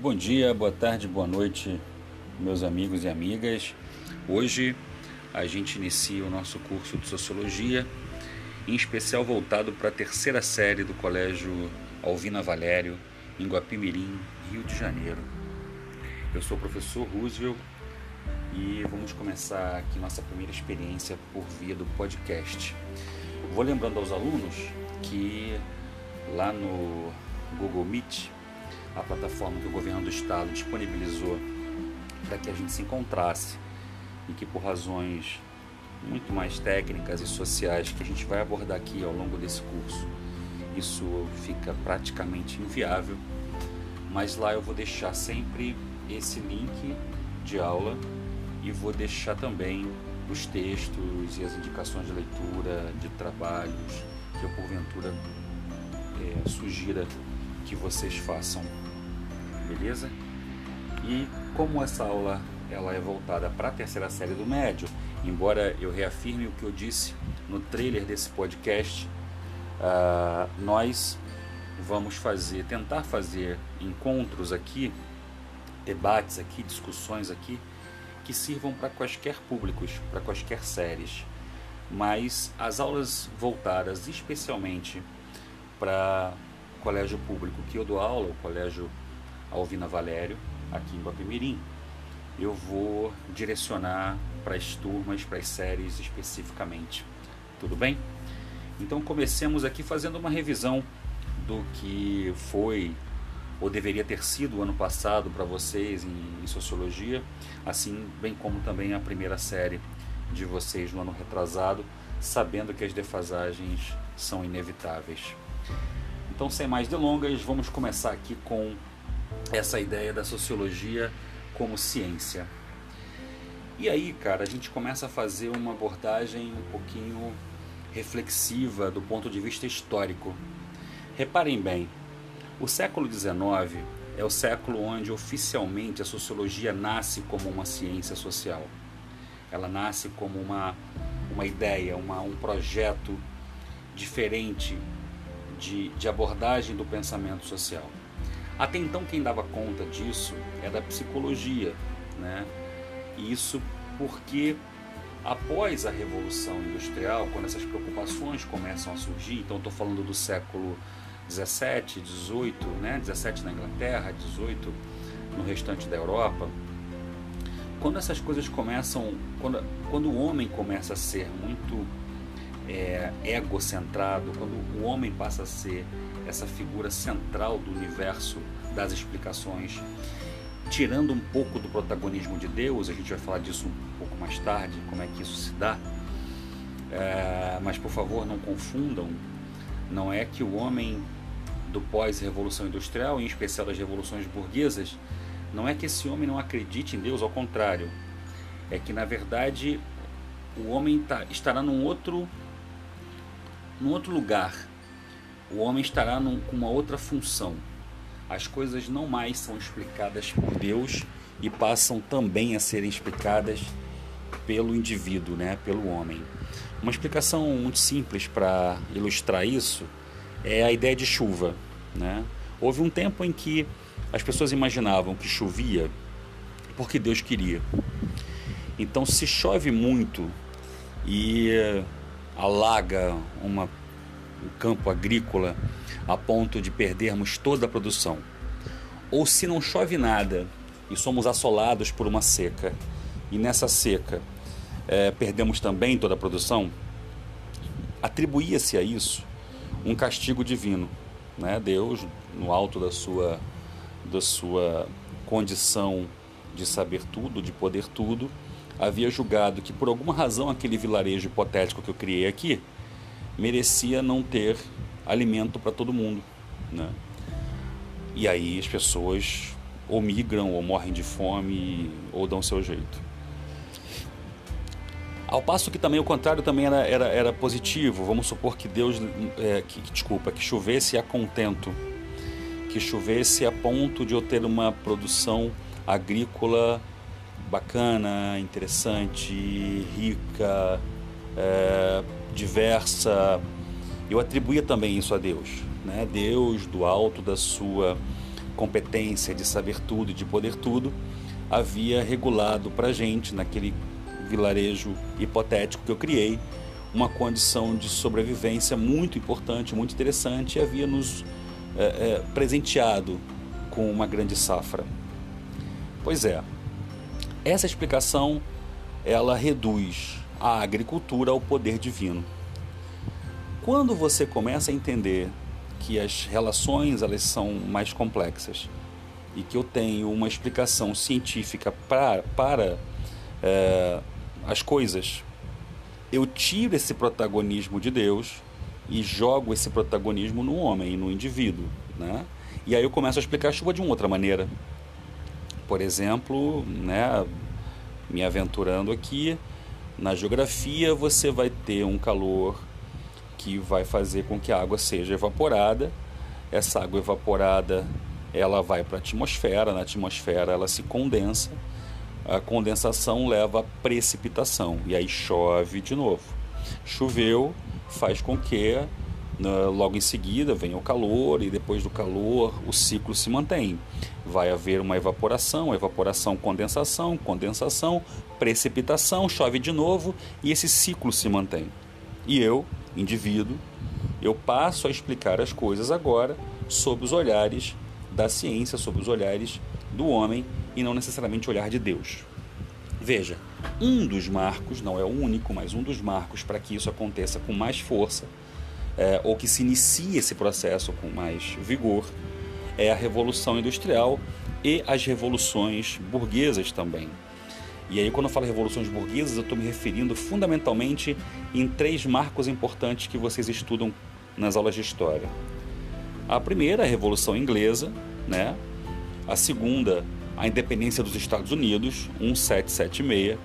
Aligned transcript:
Bom 0.00 0.14
dia, 0.14 0.54
boa 0.54 0.72
tarde, 0.72 1.06
boa 1.06 1.26
noite, 1.26 1.78
meus 2.38 2.62
amigos 2.62 3.04
e 3.04 3.08
amigas. 3.10 3.74
Hoje 4.26 4.74
a 5.34 5.44
gente 5.44 5.76
inicia 5.76 6.24
o 6.24 6.30
nosso 6.30 6.58
curso 6.60 6.96
de 6.96 7.06
Sociologia, 7.06 7.86
em 8.66 8.74
especial 8.74 9.22
voltado 9.22 9.72
para 9.72 9.90
a 9.90 9.92
terceira 9.92 10.40
série 10.40 10.84
do 10.84 10.94
Colégio 10.94 11.70
Alvina 12.02 12.40
Valério, 12.40 12.98
em 13.38 13.46
Guapimirim, 13.46 14.18
Rio 14.50 14.62
de 14.62 14.74
Janeiro. 14.74 15.18
Eu 16.34 16.40
sou 16.40 16.56
o 16.56 16.60
professor 16.60 17.06
Roosevelt 17.06 17.58
e 18.54 18.82
vamos 18.90 19.12
começar 19.12 19.76
aqui 19.76 19.98
nossa 19.98 20.22
primeira 20.22 20.50
experiência 20.50 21.18
por 21.34 21.44
via 21.60 21.74
do 21.74 21.84
podcast. 21.98 22.74
Vou 23.52 23.62
lembrando 23.62 23.98
aos 23.98 24.10
alunos 24.10 24.54
que 25.02 25.60
lá 26.34 26.54
no 26.54 27.12
Google 27.58 27.84
Meet, 27.84 28.30
a 28.96 29.00
plataforma 29.00 29.60
que 29.60 29.66
o 29.66 29.70
governo 29.70 30.02
do 30.02 30.10
estado 30.10 30.50
disponibilizou 30.50 31.38
para 32.28 32.38
que 32.38 32.50
a 32.50 32.52
gente 32.52 32.72
se 32.72 32.82
encontrasse 32.82 33.56
e 34.28 34.32
que 34.32 34.46
por 34.46 34.62
razões 34.62 35.40
muito 36.08 36.32
mais 36.32 36.58
técnicas 36.58 37.20
e 37.20 37.26
sociais 37.26 37.92
que 37.92 38.02
a 38.02 38.06
gente 38.06 38.24
vai 38.24 38.40
abordar 38.40 38.76
aqui 38.76 39.04
ao 39.04 39.12
longo 39.12 39.36
desse 39.36 39.62
curso, 39.62 40.06
isso 40.76 41.26
fica 41.42 41.74
praticamente 41.84 42.60
inviável, 42.60 43.16
mas 44.10 44.36
lá 44.36 44.52
eu 44.52 44.62
vou 44.62 44.74
deixar 44.74 45.14
sempre 45.14 45.76
esse 46.08 46.40
link 46.40 46.96
de 47.44 47.58
aula 47.58 47.96
e 48.62 48.70
vou 48.70 48.92
deixar 48.92 49.36
também 49.36 49.90
os 50.30 50.46
textos 50.46 51.38
e 51.38 51.44
as 51.44 51.56
indicações 51.56 52.06
de 52.06 52.12
leitura, 52.12 52.92
de 53.00 53.08
trabalhos 53.10 54.04
que 54.38 54.44
eu 54.44 54.50
porventura 54.50 55.12
é, 56.20 56.48
sugira 56.48 57.06
que 57.70 57.76
vocês 57.76 58.16
façam, 58.16 58.64
beleza? 59.68 60.10
E 61.04 61.28
como 61.56 61.80
essa 61.80 62.02
aula 62.02 62.42
ela 62.68 62.92
é 62.92 62.98
voltada 62.98 63.48
para 63.48 63.68
a 63.68 63.70
terceira 63.70 64.10
série 64.10 64.34
do 64.34 64.44
médio, 64.44 64.88
embora 65.24 65.76
eu 65.80 65.92
reafirme 65.92 66.48
o 66.48 66.50
que 66.50 66.64
eu 66.64 66.72
disse 66.72 67.14
no 67.48 67.60
trailer 67.60 68.04
desse 68.04 68.28
podcast, 68.30 69.08
uh, 69.78 70.50
nós 70.58 71.16
vamos 71.86 72.16
fazer, 72.16 72.64
tentar 72.64 73.04
fazer 73.04 73.56
encontros 73.80 74.52
aqui, 74.52 74.92
debates 75.84 76.40
aqui, 76.40 76.64
discussões 76.64 77.30
aqui, 77.30 77.56
que 78.24 78.34
sirvam 78.34 78.72
para 78.72 78.90
quaisquer 78.90 79.36
públicos, 79.48 79.92
para 80.10 80.20
quaisquer 80.20 80.64
séries. 80.64 81.24
Mas 81.88 82.52
as 82.58 82.80
aulas 82.80 83.30
voltadas 83.38 84.08
especialmente 84.08 85.00
para 85.78 86.34
colégio 86.80 87.18
público 87.26 87.62
que 87.70 87.76
eu 87.76 87.84
dou 87.84 87.98
aula, 88.00 88.28
o 88.30 88.34
Colégio 88.42 88.90
Alvina 89.50 89.86
Valério, 89.86 90.36
aqui 90.72 90.96
em 90.96 91.02
Guapimirim, 91.02 91.58
eu 92.38 92.54
vou 92.54 93.12
direcionar 93.34 94.16
para 94.42 94.54
as 94.54 94.74
turmas, 94.74 95.24
para 95.24 95.38
as 95.38 95.48
séries 95.48 95.98
especificamente. 96.00 97.04
Tudo 97.58 97.76
bem? 97.76 97.98
Então 98.80 99.00
comecemos 99.00 99.64
aqui 99.64 99.82
fazendo 99.82 100.18
uma 100.18 100.30
revisão 100.30 100.82
do 101.46 101.64
que 101.74 102.32
foi 102.34 102.94
ou 103.60 103.68
deveria 103.68 104.02
ter 104.02 104.24
sido 104.24 104.58
o 104.58 104.62
ano 104.62 104.72
passado 104.72 105.28
para 105.30 105.44
vocês 105.44 106.02
em, 106.02 106.42
em, 106.42 106.46
sociologia, 106.46 107.22
assim 107.66 108.08
bem 108.20 108.34
como 108.34 108.58
também 108.60 108.94
a 108.94 108.98
primeira 108.98 109.36
série 109.36 109.78
de 110.32 110.46
vocês 110.46 110.92
no 110.92 111.02
ano 111.02 111.14
retrasado, 111.16 111.84
sabendo 112.20 112.72
que 112.72 112.84
as 112.84 112.94
defasagens 112.94 113.92
são 114.16 114.42
inevitáveis. 114.42 115.34
Então, 116.40 116.48
sem 116.48 116.66
mais 116.66 116.88
delongas, 116.88 117.42
vamos 117.42 117.68
começar 117.68 118.12
aqui 118.12 118.34
com 118.46 118.74
essa 119.52 119.78
ideia 119.78 120.10
da 120.10 120.24
sociologia 120.24 121.12
como 121.52 121.76
ciência. 121.76 122.46
E 123.78 123.90
aí, 123.90 124.14
cara, 124.14 124.44
a 124.44 124.46
gente 124.46 124.70
começa 124.70 125.04
a 125.04 125.08
fazer 125.10 125.50
uma 125.50 125.72
abordagem 125.72 126.50
um 126.50 126.70
pouquinho 126.70 127.34
reflexiva 127.92 128.90
do 128.90 129.02
ponto 129.02 129.28
de 129.28 129.38
vista 129.38 129.66
histórico. 129.66 130.34
Reparem 131.14 131.60
bem, 131.60 131.86
o 132.58 132.66
século 132.66 133.06
XIX 133.12 133.84
é 134.16 134.24
o 134.24 134.30
século 134.30 134.82
onde 134.82 135.12
oficialmente 135.12 136.00
a 136.00 136.06
sociologia 136.06 136.72
nasce 136.72 137.20
como 137.20 137.50
uma 137.50 137.66
ciência 137.66 138.16
social. 138.16 138.66
Ela 139.52 139.68
nasce 139.68 140.08
como 140.16 140.40
uma, 140.40 140.74
uma 141.34 141.44
ideia, 141.44 141.98
uma, 141.98 142.22
um 142.22 142.34
projeto 142.34 143.14
diferente 143.94 144.78
de, 145.60 145.90
de 145.90 146.08
abordagem 146.08 146.74
do 146.74 146.84
pensamento 146.84 147.44
social. 147.44 147.88
Até 148.58 148.78
então, 148.78 149.04
quem 149.04 149.22
dava 149.22 149.42
conta 149.42 149.84
disso 149.84 150.34
era 150.62 150.80
a 150.80 150.82
psicologia, 150.82 151.74
né? 152.18 152.44
Isso 153.16 153.60
porque 153.96 154.56
após 155.24 155.86
a 155.86 155.90
Revolução 155.90 156.58
Industrial, 156.60 157.28
quando 157.32 157.44
essas 157.44 157.62
preocupações 157.62 158.44
começam 158.44 158.92
a 158.92 158.96
surgir, 158.96 159.40
então 159.40 159.58
estou 159.58 159.72
falando 159.72 160.04
do 160.04 160.14
século 160.14 160.76
17, 161.28 162.00
18, 162.00 162.66
né? 162.82 162.98
17 162.98 163.44
na 163.44 163.52
Inglaterra, 163.52 164.12
18 164.12 164.72
no 165.36 165.44
restante 165.44 165.86
da 165.88 165.96
Europa. 165.96 166.48
Quando 167.80 167.98
essas 167.98 168.20
coisas 168.20 168.48
começam, 168.48 169.14
quando, 169.40 169.64
quando 169.90 170.10
o 170.10 170.16
homem 170.16 170.48
começa 170.48 170.92
a 170.92 170.96
ser 170.96 171.28
muito 171.42 171.86
é, 172.70 173.12
egocentrado, 173.24 174.32
quando 174.38 174.52
o 174.78 174.84
homem 174.84 175.10
passa 175.10 175.42
a 175.42 175.46
ser 175.46 175.84
essa 176.26 176.46
figura 176.46 176.90
central 176.90 177.58
do 177.58 177.72
universo 177.72 178.38
das 178.74 178.92
explicações, 178.92 179.80
tirando 180.70 181.12
um 181.12 181.18
pouco 181.18 181.58
do 181.58 181.68
protagonismo 181.68 182.38
de 182.38 182.46
Deus, 182.46 182.88
a 182.88 182.92
gente 182.92 183.10
vai 183.10 183.18
falar 183.18 183.38
disso 183.38 183.66
um 183.66 183.98
pouco 183.98 184.16
mais 184.16 184.38
tarde, 184.38 184.78
como 184.88 185.02
é 185.02 185.06
que 185.08 185.22
isso 185.22 185.34
se 185.34 185.52
dá. 185.54 185.76
É, 186.92 187.58
mas 187.62 187.76
por 187.76 187.90
favor, 187.90 188.24
não 188.24 188.38
confundam, 188.38 189.08
não 189.90 190.12
é 190.12 190.24
que 190.24 190.42
o 190.42 190.54
homem 190.54 191.02
do 191.72 191.80
pós-revolução 191.80 192.66
industrial, 192.66 193.20
em 193.20 193.26
especial 193.26 193.66
das 193.66 193.78
revoluções 193.78 194.26
burguesas, 194.26 194.96
não 195.52 195.68
é 195.68 195.74
que 195.74 195.86
esse 195.86 196.08
homem 196.08 196.26
não 196.28 196.38
acredite 196.38 196.96
em 196.96 197.00
Deus, 197.00 197.22
ao 197.22 197.30
contrário, 197.30 197.90
é 198.70 198.78
que 198.78 198.92
na 198.92 199.04
verdade 199.04 199.80
o 200.56 200.68
homem 200.68 201.00
tá, 201.00 201.24
estará 201.30 201.62
num 201.62 201.84
outro 201.84 202.28
num 203.80 203.90
outro 203.90 204.12
lugar. 204.12 204.54
O 205.50 205.58
homem 205.58 205.82
estará 205.82 206.20
num, 206.20 206.40
com 206.40 206.56
uma 206.56 206.68
outra 206.68 206.98
função. 206.98 207.54
As 208.28 208.46
coisas 208.46 208.88
não 208.88 209.06
mais 209.06 209.38
são 209.38 209.56
explicadas 209.56 210.30
por 210.30 210.56
Deus 210.56 211.02
e 211.42 211.50
passam 211.50 212.00
também 212.00 212.54
a 212.54 212.60
serem 212.60 212.88
explicadas 212.88 213.60
pelo 214.46 214.74
indivíduo, 214.74 215.36
né, 215.36 215.58
pelo 215.64 215.88
homem. 215.88 216.22
Uma 216.82 216.90
explicação 216.90 217.48
muito 217.56 217.78
simples 217.78 218.26
para 218.26 218.78
ilustrar 218.94 219.44
isso 219.46 219.84
é 220.44 220.62
a 220.62 220.70
ideia 220.70 220.94
de 220.94 221.04
chuva. 221.04 221.54
Né? 221.94 222.24
Houve 222.60 222.80
um 222.82 222.90
tempo 222.90 223.24
em 223.24 223.32
que 223.32 223.66
as 224.12 224.22
pessoas 224.22 224.52
imaginavam 224.52 225.14
que 225.14 225.28
chovia 225.28 225.90
porque 226.76 226.98
Deus 226.98 227.20
queria. 227.20 227.60
Então, 228.78 229.04
se 229.04 229.26
chove 229.26 229.70
muito 229.70 230.30
e 231.06 231.82
alaga 232.40 233.14
uma, 233.42 233.64
um 233.64 234.48
campo 234.58 234.88
agrícola 234.88 235.54
a 236.08 236.16
ponto 236.16 236.60
de 236.60 236.70
perdermos 236.70 237.36
toda 237.36 237.66
a 237.66 237.68
produção. 237.68 238.18
Ou 239.10 239.26
se 239.26 239.46
não 239.46 239.60
chove 239.60 239.98
nada 239.98 240.46
e 240.90 240.96
somos 240.96 241.26
assolados 241.26 241.90
por 241.90 242.06
uma 242.06 242.22
seca, 242.22 242.72
e 243.30 243.38
nessa 243.38 243.68
seca 243.68 244.22
é, 244.88 245.10
perdemos 245.10 245.60
também 245.60 245.98
toda 245.98 246.14
a 246.14 246.16
produção, 246.16 246.70
atribuía-se 248.02 248.76
a 248.76 248.82
isso 248.82 249.22
um 249.84 249.94
castigo 249.94 250.42
divino. 250.42 250.88
Né? 251.36 251.60
Deus, 251.60 252.06
no 252.34 252.52
alto 252.52 252.80
da 252.80 252.90
sua, 252.90 253.38
da 254.10 254.20
sua 254.20 254.88
condição 255.26 256.06
de 256.54 256.64
saber 256.64 257.02
tudo, 257.04 257.42
de 257.42 257.52
poder 257.52 257.86
tudo, 257.86 258.30
havia 258.80 259.10
julgado 259.10 259.60
que 259.60 259.72
por 259.72 259.88
alguma 259.88 260.14
razão 260.14 260.48
aquele 260.48 260.78
vilarejo 260.78 261.28
hipotético 261.28 261.82
que 261.82 261.90
eu 261.90 261.94
criei 261.94 262.26
aqui 262.26 262.60
merecia 263.38 264.02
não 264.02 264.22
ter 264.22 264.56
alimento 265.06 265.58
para 265.58 265.70
todo 265.70 265.92
mundo, 265.92 266.22
né? 266.72 266.88
E 268.14 268.26
aí 268.26 268.58
as 268.58 268.66
pessoas 268.66 269.54
ou 269.88 270.00
migram 270.00 270.52
ou 270.52 270.62
morrem 270.62 270.92
de 270.92 271.02
fome 271.02 271.90
ou 272.12 272.26
dão 272.26 272.40
seu 272.40 272.62
jeito. 272.62 273.10
Ao 275.26 275.40
passo 275.40 275.70
que 275.70 275.78
também 275.78 276.00
o 276.00 276.04
contrário 276.04 276.42
também 276.42 276.66
era, 276.66 276.86
era, 276.86 277.06
era 277.06 277.32
positivo. 277.32 278.04
Vamos 278.04 278.26
supor 278.26 278.56
que 278.56 278.66
Deus, 278.66 279.00
é, 279.38 279.62
que, 279.66 279.80
desculpa, 279.92 280.32
que 280.32 280.42
chovesse 280.42 280.98
a 280.98 281.02
contento, 281.04 281.72
que 282.70 282.80
chovesse 282.80 283.46
a 283.46 283.52
ponto 283.52 284.04
de 284.04 284.12
eu 284.12 284.20
ter 284.20 284.44
uma 284.44 284.72
produção 284.72 285.52
agrícola 285.86 286.80
bacana, 287.50 288.38
interessante, 288.38 289.34
rica, 289.96 290.80
é, 291.36 292.02
diversa. 292.34 293.40
Eu 294.08 294.20
atribuía 294.20 294.62
também 294.62 294.96
isso 294.96 295.14
a 295.14 295.18
Deus, 295.18 295.48
né? 295.84 296.06
Deus 296.10 296.66
do 296.66 296.84
alto 296.84 297.20
da 297.20 297.36
sua 297.36 297.96
competência 298.56 299.34
de 299.34 299.44
saber 299.44 299.80
tudo 299.80 300.10
e 300.10 300.14
de 300.14 300.24
poder 300.24 300.54
tudo, 300.54 300.92
havia 301.50 302.02
regulado 302.02 302.70
para 302.70 302.92
gente, 302.92 303.34
naquele 303.34 303.72
vilarejo 304.28 304.94
hipotético 305.18 305.82
que 305.84 305.90
eu 305.90 305.96
criei, 305.96 306.38
uma 306.92 307.08
condição 307.08 307.76
de 307.76 307.88
sobrevivência 307.88 308.76
muito 308.76 309.16
importante, 309.16 309.74
muito 309.74 309.94
interessante 309.94 310.58
e 310.58 310.62
havia 310.62 310.86
nos 310.86 311.24
é, 311.76 311.84
é, 311.84 312.22
presenteado 312.34 313.18
com 313.70 313.90
uma 313.90 314.06
grande 314.06 314.36
safra. 314.36 314.84
Pois 316.02 316.24
é, 316.24 316.42
essa 317.44 317.66
explicação 317.66 318.40
ela 319.04 319.36
reduz 319.36 320.18
a 320.38 320.60
agricultura 320.60 321.30
ao 321.30 321.40
poder 321.40 321.78
divino. 321.78 322.24
Quando 323.62 323.94
você 323.94 324.26
começa 324.26 324.70
a 324.70 324.74
entender 324.74 325.28
que 325.78 325.98
as 325.98 326.26
relações 326.26 327.02
elas 327.02 327.22
são 327.22 327.52
mais 327.54 327.92
complexas 327.92 328.68
e 329.34 329.42
que 329.42 329.56
eu 329.56 329.64
tenho 329.64 330.10
uma 330.10 330.28
explicação 330.28 330.94
científica 330.94 331.72
pra, 331.88 332.22
para 332.36 332.78
é, 333.42 334.00
as 334.46 334.62
coisas, 334.62 335.22
eu 336.12 336.26
tiro 336.26 336.74
esse 336.74 336.92
protagonismo 336.92 337.80
de 337.80 337.90
Deus 337.90 338.42
e 338.88 339.02
jogo 339.02 339.52
esse 339.52 339.70
protagonismo 339.70 340.42
no 340.42 340.56
homem, 340.56 340.96
no 340.96 341.10
indivíduo. 341.10 341.66
Né? 341.98 342.24
E 342.66 342.74
aí 342.74 342.82
eu 342.82 342.90
começo 342.90 343.18
a 343.18 343.20
explicar 343.20 343.48
a 343.48 343.52
chuva 343.52 343.72
de 343.72 343.80
uma 343.80 343.90
outra 343.90 344.08
maneira. 344.08 344.48
Por 345.70 345.80
exemplo, 345.80 346.64
né, 346.66 347.24
me 348.10 348.24
aventurando 348.24 348.90
aqui, 348.90 349.38
na 349.96 350.16
geografia 350.16 350.92
você 350.96 351.30
vai 351.30 351.48
ter 351.48 351.84
um 351.84 351.96
calor 351.96 352.60
que 353.38 353.56
vai 353.56 353.84
fazer 353.84 354.24
com 354.24 354.40
que 354.40 354.50
a 354.50 354.60
água 354.60 354.76
seja 354.76 355.14
evaporada. 355.14 355.92
Essa 356.50 356.82
água 356.82 356.98
evaporada 356.98 357.86
ela 358.34 358.60
vai 358.60 358.82
para 358.82 358.96
a 358.96 358.98
atmosfera, 358.98 359.72
na 359.72 359.82
atmosfera 359.82 360.50
ela 360.50 360.66
se 360.66 360.82
condensa. 360.82 361.52
A 362.24 362.40
condensação 362.40 363.28
leva 363.28 363.60
a 363.60 363.64
precipitação 363.80 364.80
e 364.86 364.96
aí 364.96 365.06
chove 365.06 365.80
de 365.80 365.94
novo. 365.94 366.24
Choveu, 366.84 367.54
faz 367.88 368.20
com 368.20 368.36
que 368.36 368.76
logo 369.42 369.96
em 369.96 370.00
seguida 370.00 370.54
venha 370.54 370.76
o 370.76 370.82
calor 370.82 371.42
e 371.42 371.50
depois 371.50 371.82
do 371.82 371.90
calor 371.90 372.54
o 372.66 372.72
ciclo 372.72 373.14
se 373.14 373.30
mantém. 373.30 373.78
Vai 374.24 374.50
haver 374.50 374.80
uma 374.80 374.96
evaporação, 374.96 375.74
evaporação, 375.74 376.36
condensação, 376.36 377.16
condensação, 377.16 378.02
precipitação, 378.38 379.28
chove 379.28 379.58
de 379.58 379.72
novo 379.72 380.14
e 380.42 380.50
esse 380.50 380.68
ciclo 380.68 381.12
se 381.12 381.28
mantém. 381.28 381.68
E 382.26 382.38
eu, 382.40 382.64
indivíduo, 382.96 383.56
eu 384.20 384.34
passo 384.34 384.86
a 384.86 384.90
explicar 384.90 385.40
as 385.40 385.52
coisas 385.52 385.90
agora 385.90 386.36
sob 386.68 387.04
os 387.04 387.12
olhares 387.12 387.74
da 388.12 388.28
ciência, 388.28 388.76
sob 388.76 389.00
os 389.00 389.08
olhares 389.08 389.60
do 389.92 390.06
homem 390.06 390.44
e 390.76 390.82
não 390.82 390.94
necessariamente 390.94 391.48
o 391.48 391.50
olhar 391.50 391.70
de 391.70 391.78
Deus. 391.78 392.24
Veja, 393.00 393.38
um 393.80 394.06
dos 394.06 394.28
marcos, 394.28 394.82
não 394.82 394.98
é 394.98 395.04
o 395.04 395.08
único, 395.08 395.54
mas 395.54 395.72
um 395.72 395.82
dos 395.82 396.00
marcos 396.02 396.42
para 396.42 396.58
que 396.58 396.74
isso 396.74 396.90
aconteça 396.90 397.40
com 397.40 397.52
mais 397.52 397.80
força, 397.80 398.26
é, 399.00 399.18
ou 399.24 399.34
que 399.34 399.48
se 399.48 399.62
inicie 399.62 400.18
esse 400.18 400.34
processo 400.34 400.92
com 400.92 401.08
mais 401.08 401.56
vigor, 401.62 402.04
é 402.76 402.92
a 402.92 402.94
Revolução 402.94 403.58
Industrial 403.58 404.20
e 404.62 404.84
as 404.86 405.06
revoluções 405.06 405.98
burguesas 406.12 406.70
também. 406.70 407.08
E 407.88 407.98
aí, 407.98 408.10
quando 408.10 408.26
eu 408.26 408.30
falo 408.30 408.44
revoluções 408.44 408.88
burguesas, 408.88 409.38
eu 409.38 409.42
estou 409.42 409.56
me 409.56 409.64
referindo 409.64 410.14
fundamentalmente 410.14 411.16
em 411.54 411.66
três 411.66 412.04
marcos 412.04 412.46
importantes 412.46 413.06
que 413.06 413.16
vocês 413.16 413.48
estudam 413.48 413.90
nas 414.36 414.54
aulas 414.54 414.74
de 414.74 414.82
história. 414.82 415.28
A 416.28 416.38
primeira, 416.38 416.82
a 416.82 416.86
Revolução 416.86 417.34
Inglesa, 417.34 417.90
né? 418.28 418.54
A 419.26 419.34
segunda, 419.34 420.04
a 420.36 420.46
independência 420.46 421.02
dos 421.02 421.16
Estados 421.16 421.52
Unidos, 421.52 422.08
1776. 422.20 423.38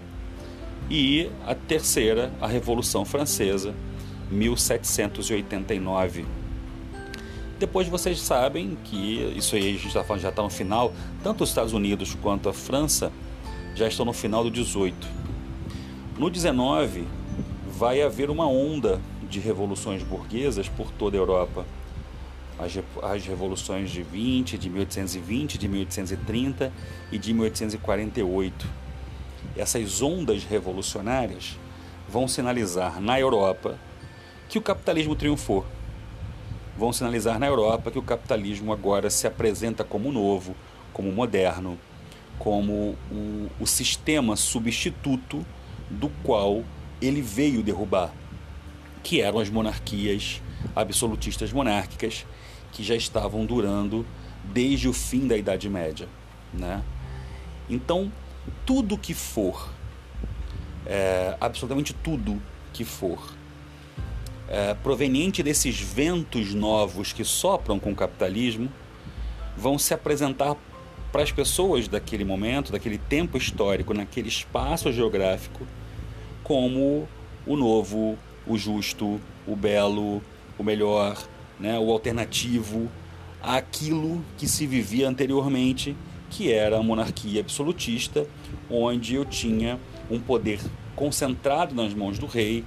E 0.90 1.32
a 1.48 1.56
terceira, 1.56 2.32
a 2.40 2.46
Revolução 2.46 3.06
Francesa, 3.06 3.74
1789. 4.36 6.26
Depois 7.58 7.88
vocês 7.88 8.20
sabem 8.20 8.78
que 8.84 9.34
isso 9.36 9.56
aí 9.56 9.70
a 9.70 9.72
gente 9.72 9.88
está 9.88 10.04
falando 10.04 10.22
já 10.22 10.30
está 10.30 10.44
no 10.44 10.50
final, 10.50 10.94
tanto 11.24 11.44
os 11.44 11.50
Estados 11.50 11.72
Unidos 11.72 12.16
quanto 12.22 12.50
a 12.50 12.54
França 12.54 13.12
já 13.74 13.88
estão 13.88 14.06
no 14.06 14.14
final 14.14 14.44
do 14.44 14.52
18. 14.52 15.08
No 16.18 16.30
19 16.30 17.06
vai 17.68 18.02
haver 18.02 18.30
uma 18.30 18.48
onda 18.48 19.02
de 19.30 19.40
revoluções 19.40 20.04
burguesas 20.04 20.70
por 20.70 20.92
toda 20.92 21.18
a 21.18 21.20
Europa. 21.20 21.66
As, 22.58 22.78
as 23.04 23.26
revoluções 23.26 23.90
de 23.90 24.02
20, 24.02 24.58
de 24.58 24.70
1820, 24.70 25.58
de 25.58 25.68
1830 25.68 26.72
e 27.12 27.18
de 27.18 27.34
1848. 27.34 28.68
Essas 29.58 30.02
ondas 30.02 30.44
revolucionárias 30.44 31.58
vão 32.08 32.28
sinalizar 32.28 33.02
na 33.02 33.20
Europa 33.20 33.78
que 34.48 34.58
o 34.58 34.62
capitalismo 34.62 35.16
triunfou. 35.16 35.66
Vão 36.78 36.92
sinalizar 36.92 37.40
na 37.40 37.48
Europa 37.48 37.90
que 37.90 38.00
o 38.00 38.04
capitalismo 38.04 38.74
agora 38.74 39.10
se 39.10 39.26
apresenta 39.26 39.84
como 39.84 40.12
novo, 40.12 40.56
como 40.92 41.12
moderno, 41.12 41.78
como 42.38 42.96
o, 43.12 43.50
o 43.60 43.66
sistema 43.66 44.36
substituto 44.36 45.46
do 45.90 46.10
qual 46.24 46.64
ele 47.02 47.22
veio 47.22 47.64
derrubar, 47.64 48.14
que 49.04 49.22
eram 49.22 49.40
as 49.40 49.50
monarquias 49.50 50.42
absolutistas 50.76 51.54
monárquicas 51.54 52.26
que 52.72 52.84
já 52.84 52.96
estavam 52.96 53.46
durando 53.46 54.06
desde 54.44 54.88
o 54.88 54.94
fim 54.94 55.28
da 55.28 55.38
Idade 55.38 55.70
Média. 55.70 56.08
Né? 56.54 56.84
Então, 57.70 58.12
tudo 58.66 58.98
que 58.98 59.14
for, 59.14 59.70
é, 60.86 61.36
absolutamente 61.40 61.94
tudo 61.94 62.42
que 62.74 62.84
for, 62.84 63.34
é, 64.48 64.74
proveniente 64.74 65.42
desses 65.42 65.80
ventos 65.80 66.54
novos 66.54 67.12
que 67.12 67.24
sopram 67.24 67.80
com 67.80 67.92
o 67.92 67.96
capitalismo, 67.96 68.70
vão 69.58 69.78
se 69.78 69.94
apresentar 69.94 70.56
para 71.12 71.24
as 71.24 71.32
pessoas 71.32 71.88
daquele 71.88 72.26
momento, 72.26 72.72
daquele 72.72 72.98
tempo 72.98 73.38
histórico, 73.38 73.94
naquele 73.94 74.28
espaço 74.28 74.92
geográfico, 74.92 75.66
como 76.44 77.08
o 77.46 77.56
novo, 77.56 78.18
o 78.46 78.58
justo, 78.58 79.20
o 79.48 79.56
belo, 79.56 80.22
o 80.58 80.64
melhor, 80.64 81.18
né, 81.60 81.80
o 81.80 81.92
alternativo 81.92 82.90
àquilo 83.42 84.24
que 84.38 84.48
se 84.48 84.68
vivia 84.68 85.08
anteriormente, 85.08 85.96
que 86.30 86.52
era 86.52 86.78
a 86.78 86.84
monarquia 86.84 87.40
absolutista, 87.40 88.28
onde 88.70 89.16
eu 89.16 89.24
tinha 89.24 89.80
um 90.10 90.20
poder 90.20 90.60
concentrado 90.96 91.74
nas 91.74 91.94
mãos 91.94 92.20
do 92.20 92.26
rei 92.26 92.64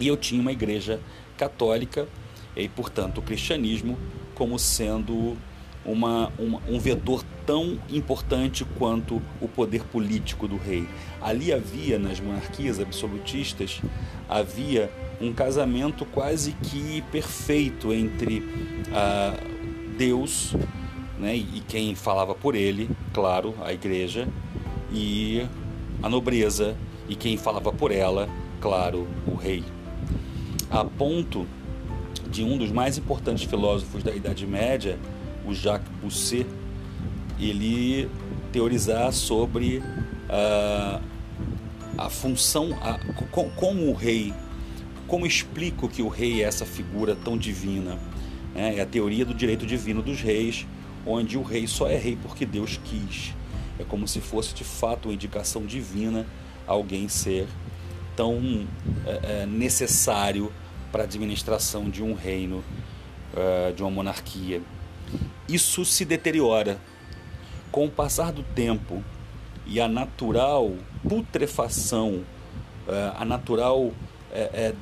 e 0.00 0.08
eu 0.08 0.16
tinha 0.16 0.40
uma 0.40 0.52
igreja 0.52 1.00
católica 1.36 2.08
e, 2.56 2.68
portanto, 2.68 3.18
o 3.18 3.22
cristianismo 3.22 3.96
como 4.34 4.58
sendo 4.58 5.36
uma, 5.84 6.32
uma, 6.38 6.60
um 6.68 6.78
vetor 6.78 7.24
tão 7.46 7.78
importante 7.90 8.64
quanto 8.78 9.20
o 9.40 9.48
poder 9.48 9.84
político 9.84 10.48
do 10.48 10.56
rei. 10.56 10.86
Ali 11.20 11.52
havia, 11.52 11.98
nas 11.98 12.20
monarquias 12.20 12.80
absolutistas, 12.80 13.80
havia 14.28 14.90
um 15.20 15.32
casamento 15.32 16.04
quase 16.06 16.52
que 16.52 17.02
perfeito 17.10 17.92
entre 17.92 18.42
ah, 18.92 19.36
Deus 19.98 20.54
né, 21.18 21.36
e 21.36 21.62
quem 21.68 21.94
falava 21.94 22.34
por 22.34 22.54
ele, 22.54 22.88
claro, 23.12 23.54
a 23.62 23.72
igreja, 23.72 24.26
e 24.92 25.46
a 26.02 26.08
nobreza 26.08 26.76
e 27.08 27.14
quem 27.14 27.36
falava 27.36 27.72
por 27.72 27.92
ela, 27.92 28.28
claro, 28.60 29.06
o 29.26 29.34
rei. 29.34 29.62
A 30.70 30.84
ponto 30.84 31.46
de 32.30 32.44
um 32.44 32.56
dos 32.56 32.70
mais 32.70 32.96
importantes 32.96 33.44
filósofos 33.44 34.02
da 34.02 34.14
Idade 34.14 34.46
Média, 34.46 34.98
o 35.44 35.52
Jacques 35.52 35.90
Bousset, 36.00 36.46
ele 37.40 38.08
teorizar 38.52 39.12
sobre 39.12 39.78
uh, 39.78 41.02
a 41.98 42.08
função, 42.08 42.78
a, 42.80 42.98
com, 43.30 43.50
como 43.50 43.88
o 43.88 43.92
rei, 43.92 44.32
como 45.06 45.26
explico 45.26 45.88
que 45.88 46.02
o 46.02 46.08
rei 46.08 46.42
é 46.42 46.46
essa 46.46 46.64
figura 46.64 47.16
tão 47.16 47.36
divina. 47.36 47.98
Né? 48.54 48.76
É 48.76 48.80
a 48.80 48.86
teoria 48.86 49.24
do 49.24 49.34
direito 49.34 49.66
divino 49.66 50.02
dos 50.02 50.20
reis, 50.20 50.66
onde 51.04 51.36
o 51.36 51.42
rei 51.42 51.66
só 51.66 51.88
é 51.88 51.96
rei 51.96 52.16
porque 52.22 52.46
Deus 52.46 52.78
quis. 52.84 53.34
É 53.78 53.84
como 53.84 54.06
se 54.06 54.20
fosse 54.20 54.54
de 54.54 54.62
fato 54.62 55.08
uma 55.08 55.14
indicação 55.14 55.64
divina 55.64 56.26
alguém 56.66 57.08
ser 57.08 57.48
tão 58.16 58.66
é, 59.06 59.42
é, 59.42 59.46
necessário 59.46 60.52
para 60.90 61.02
a 61.02 61.04
administração 61.04 61.88
de 61.88 62.02
um 62.02 62.14
reino, 62.14 62.64
uh, 63.32 63.72
de 63.72 63.82
uma 63.82 63.90
monarquia. 63.90 64.60
Isso 65.48 65.84
se 65.84 66.04
deteriora 66.04 66.78
com 67.70 67.86
o 67.86 67.90
passar 67.90 68.32
do 68.32 68.42
tempo 68.42 69.02
e 69.66 69.80
a 69.80 69.86
natural 69.86 70.74
putrefação, 71.08 72.24
uh, 72.88 73.16
a 73.16 73.24
natural 73.24 73.82
uh, 73.82 73.94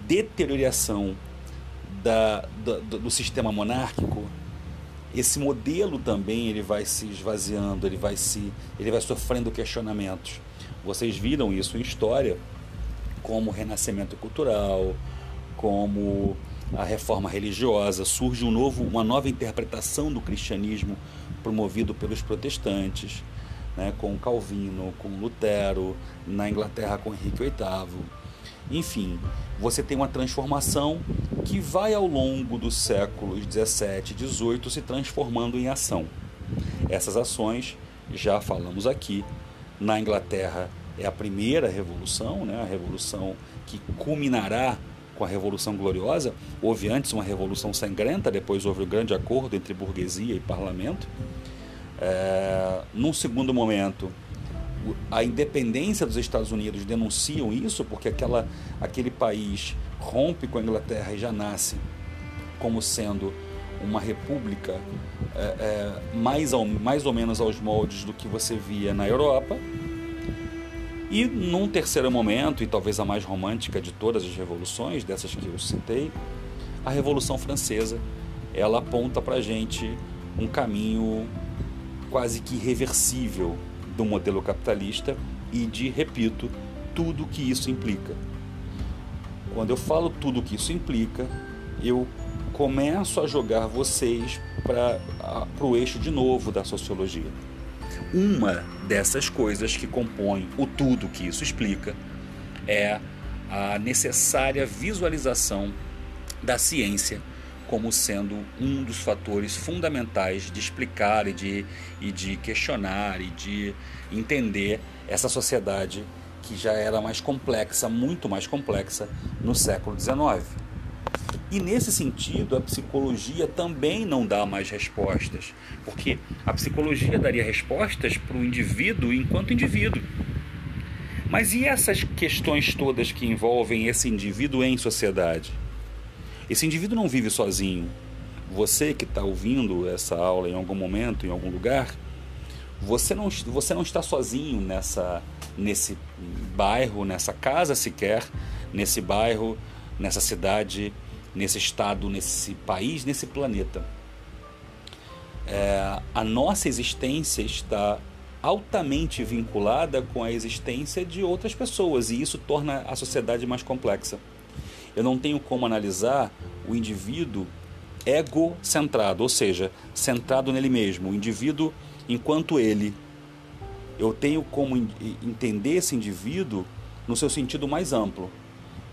deterioração 0.07 1.15
da, 2.03 2.47
do, 2.65 2.99
do 2.99 3.11
sistema 3.11 3.53
monárquico, 3.53 4.25
esse 5.15 5.39
modelo 5.39 5.99
também 5.99 6.49
ele 6.49 6.63
vai 6.63 6.85
se 6.85 7.07
esvaziando, 7.07 7.87
ele 7.87 7.97
vai 7.97 8.17
se, 8.17 8.53
ele 8.79 8.91
vai 8.91 9.01
sofrendo 9.01 9.51
questionamentos. 9.51 10.41
Vocês 10.85 11.17
viram 11.17 11.53
isso 11.53 11.77
em 11.77 11.81
história, 11.81 12.39
como 13.23 13.51
o 13.51 13.53
renascimento 13.53 14.17
cultural, 14.17 14.95
como 15.57 16.37
a 16.77 16.85
reforma 16.85 17.29
religiosa, 17.29 18.05
surge 18.05 18.45
um 18.45 18.51
novo, 18.51 18.85
uma 18.85 19.03
nova 19.03 19.29
interpretação 19.29 20.13
do 20.13 20.21
cristianismo 20.21 20.97
promovido 21.43 21.95
pelos 21.95 22.21
protestantes, 22.21 23.23
né, 23.77 23.93
com 23.97 24.19
Calvino, 24.19 24.93
com 24.99 25.09
Lutero, 25.09 25.97
na 26.27 26.49
Inglaterra 26.49 26.99
com 26.99 27.15
Henrique 27.15 27.39
VIII. 27.39 28.19
Enfim, 28.71 29.19
você 29.59 29.83
tem 29.83 29.97
uma 29.97 30.09
transformação 30.09 31.01
que 31.45 31.59
vai 31.59 31.95
ao 31.95 32.07
longo 32.07 32.59
dos 32.59 32.77
séculos 32.77 33.47
17 33.47 34.13
e 34.13 34.17
18 34.17 34.69
se 34.69 34.83
transformando 34.83 35.57
em 35.57 35.69
ação. 35.69 36.07
Essas 36.91 37.17
ações, 37.17 37.79
já 38.13 38.41
falamos 38.41 38.87
aqui, 38.87 39.25
na 39.81 39.99
Inglaterra 39.99 40.69
é 40.99 41.07
a 41.07 41.13
primeira 41.13 41.69
revolução, 41.69 42.45
né, 42.45 42.61
a 42.61 42.65
revolução 42.65 43.35
que 43.67 43.79
culminará 43.97 44.77
com 45.17 45.25
a 45.25 45.27
Revolução 45.29 45.77
Gloriosa. 45.77 46.33
Houve 46.63 46.89
antes 46.89 47.13
uma 47.13 47.25
revolução 47.25 47.73
sangrenta, 47.73 48.31
depois 48.31 48.65
houve 48.65 48.83
o 48.83 48.87
um 48.87 48.89
grande 48.89 49.13
acordo 49.13 49.57
entre 49.57 49.75
burguesia 49.75 50.35
e 50.35 50.41
parlamento. 50.41 51.09
É, 52.01 52.83
num 52.95 53.13
segundo 53.13 53.53
momento, 53.53 54.11
a 55.11 55.25
independência 55.25 56.07
dos 56.07 56.17
Estados 56.17 56.53
Unidos 56.53 56.85
denunciam 56.85 57.53
isso, 57.53 57.85
porque 57.85 58.09
aquela, 58.09 58.47
aquele 58.81 59.11
país 59.11 59.77
rompe 59.99 60.47
com 60.47 60.59
a 60.59 60.63
Inglaterra 60.63 61.13
e 61.13 61.19
já 61.19 61.33
nasce 61.33 61.77
como 62.61 62.81
sendo 62.81 63.33
uma 63.83 64.01
república 64.01 64.81
é, 65.35 65.41
é, 65.41 66.17
mais, 66.17 66.53
ao, 66.53 66.65
mais 66.65 67.07
ou 67.07 67.13
menos 67.13 67.41
aos 67.41 67.61
moldes 67.61 68.05
do 68.05 68.13
que 68.13 68.27
você 68.27 68.57
via 68.57 68.95
na 68.95 69.07
Europa. 69.07 69.57
E 71.11 71.25
num 71.25 71.67
terceiro 71.67 72.11
momento, 72.11 72.63
e 72.63 72.67
talvez 72.67 73.01
a 73.01 73.05
mais 73.05 73.25
romântica 73.25 73.81
de 73.81 73.93
todas 73.93 74.25
as 74.25 74.37
revoluções, 74.37 75.05
dessas 75.05 75.35
que 75.35 75.47
eu 75.47 75.59
citei, 75.59 76.13
a 76.85 76.91
Revolução 76.91 77.39
Francesa, 77.39 77.99
ela 78.53 78.79
aponta 78.79 79.23
para 79.23 79.37
a 79.37 79.41
gente 79.41 79.97
um 80.39 80.47
caminho 80.47 81.27
quase 82.11 82.41
que 82.41 82.57
irreversível 82.57 83.57
do 83.97 84.05
modelo 84.05 84.43
capitalista 84.43 85.17
e 85.53 85.67
de, 85.67 85.89
repito, 85.89 86.51
tudo 86.95 87.27
que 87.27 87.43
isso 87.43 87.71
implica. 87.71 88.15
Quando 89.55 89.71
eu 89.71 89.77
falo 89.77 90.11
tudo 90.11 90.43
que 90.43 90.57
isso 90.57 90.73
implica, 90.73 91.27
eu 91.83 92.07
começo 92.53 93.21
a 93.21 93.27
jogar 93.27 93.67
vocês 93.67 94.41
para 94.63 95.01
o 95.61 95.77
eixo 95.77 95.99
de 95.99 96.11
novo 96.11 96.53
da 96.53 96.65
sociologia. 96.65 97.31
Uma 98.13 98.65
dessas 98.87 99.29
coisas 99.29 99.77
que 99.77 99.87
compõem 99.87 100.49
o 100.57 100.67
tudo 100.67 101.09
que 101.09 101.27
isso 101.27 101.43
explica 101.43 101.95
é 102.67 103.01
a 103.51 103.79
necessária 103.79 104.65
visualização 104.67 105.73
da 106.43 106.59
ciência 106.59 107.21
como 107.69 107.93
sendo 107.93 108.35
um 108.59 108.83
dos 108.83 108.99
fatores 108.99 109.55
fundamentais 109.55 110.51
de 110.51 110.59
explicar 110.59 111.29
e 111.29 111.33
de, 111.33 111.67
e 112.01 112.11
de 112.11 112.37
questionar 112.37 113.21
e 113.21 113.27
de 113.27 113.75
entender 114.11 114.81
essa 115.07 115.29
sociedade 115.29 116.05
que 116.43 116.57
já 116.57 116.73
era 116.73 117.01
mais 117.01 117.21
complexa, 117.21 117.89
muito 117.89 118.27
mais 118.27 118.47
complexa, 118.47 119.07
no 119.41 119.55
século 119.55 120.01
XIX. 120.01 120.43
E 121.51 121.61
nesse 121.61 121.91
sentido, 121.91 122.57
a 122.57 122.61
psicologia 122.61 123.47
também 123.47 124.05
não 124.05 124.27
dá 124.27 124.45
mais 124.45 124.69
respostas, 124.69 125.55
porque 125.85 126.19
a 126.45 126.53
psicologia 126.53 127.19
daria 127.19 127.43
respostas 127.43 128.19
para 128.19 128.37
o 128.37 128.45
indivíduo 128.45 129.13
enquanto 129.13 129.53
indivíduo. 129.55 130.03
Mas 131.31 131.55
e 131.55 131.65
essas 131.65 132.05
questões 132.05 132.75
todas 132.75 133.13
que 133.13 133.27
envolvem 133.27 133.87
esse 133.87 134.09
indivíduo 134.09 134.63
em 134.63 134.77
sociedade? 134.77 135.53
Esse 136.51 136.67
indivíduo 136.67 136.97
não 136.97 137.09
vive 137.09 137.31
sozinho. 137.31 137.89
Você 138.55 138.93
que 138.93 139.05
está 139.05 139.23
ouvindo 139.23 139.89
essa 139.89 140.17
aula 140.17 140.49
em 140.49 140.55
algum 140.55 140.75
momento, 140.75 141.27
em 141.27 141.31
algum 141.31 141.51
lugar, 141.51 141.95
você 142.81 143.15
não, 143.15 143.29
você 143.29 143.75
não 143.75 143.83
está 143.83 144.03
sozinho 144.03 144.61
nessa, 144.61 145.23
nesse 145.57 145.99
bairro, 146.57 147.05
nessa 147.05 147.33
casa 147.33 147.75
sequer, 147.75 148.23
nesse 148.73 149.01
bairro, 149.01 149.59
nessa 149.99 150.21
cidade, 150.21 150.93
nesse 151.35 151.59
estado, 151.59 152.09
nesse 152.09 152.55
país, 152.55 153.05
nesse 153.05 153.27
planeta. 153.27 153.85
É, 155.47 156.01
a 156.15 156.25
nossa 156.25 156.69
existência 156.69 157.43
está 157.43 157.99
altamente 158.43 159.25
vinculada 159.25 160.03
com 160.03 160.23
a 160.23 160.31
existência 160.31 161.05
de 161.05 161.23
outras 161.23 161.55
pessoas 161.55 162.11
e 162.11 162.21
isso 162.21 162.39
torna 162.39 162.83
a 162.83 162.95
sociedade 162.95 163.47
mais 163.47 163.63
complexa. 163.63 164.19
Eu 164.95 165.03
não 165.03 165.19
tenho 165.19 165.41
como 165.41 165.67
analisar 165.67 166.31
o 166.69 166.75
indivíduo 166.75 167.47
egocentrado, 168.05 169.23
ou 169.23 169.29
seja, 169.29 169.71
centrado 169.95 170.53
nele 170.53 170.69
mesmo, 170.69 171.11
o 171.11 171.15
indivíduo 171.15 171.73
enquanto 172.09 172.59
ele. 172.59 172.95
Eu 173.99 174.13
tenho 174.13 174.43
como 174.43 174.77
entender 175.23 175.77
esse 175.77 175.95
indivíduo 175.95 176.65
no 177.07 177.17
seu 177.17 177.29
sentido 177.29 177.67
mais 177.67 177.93
amplo. 177.93 178.31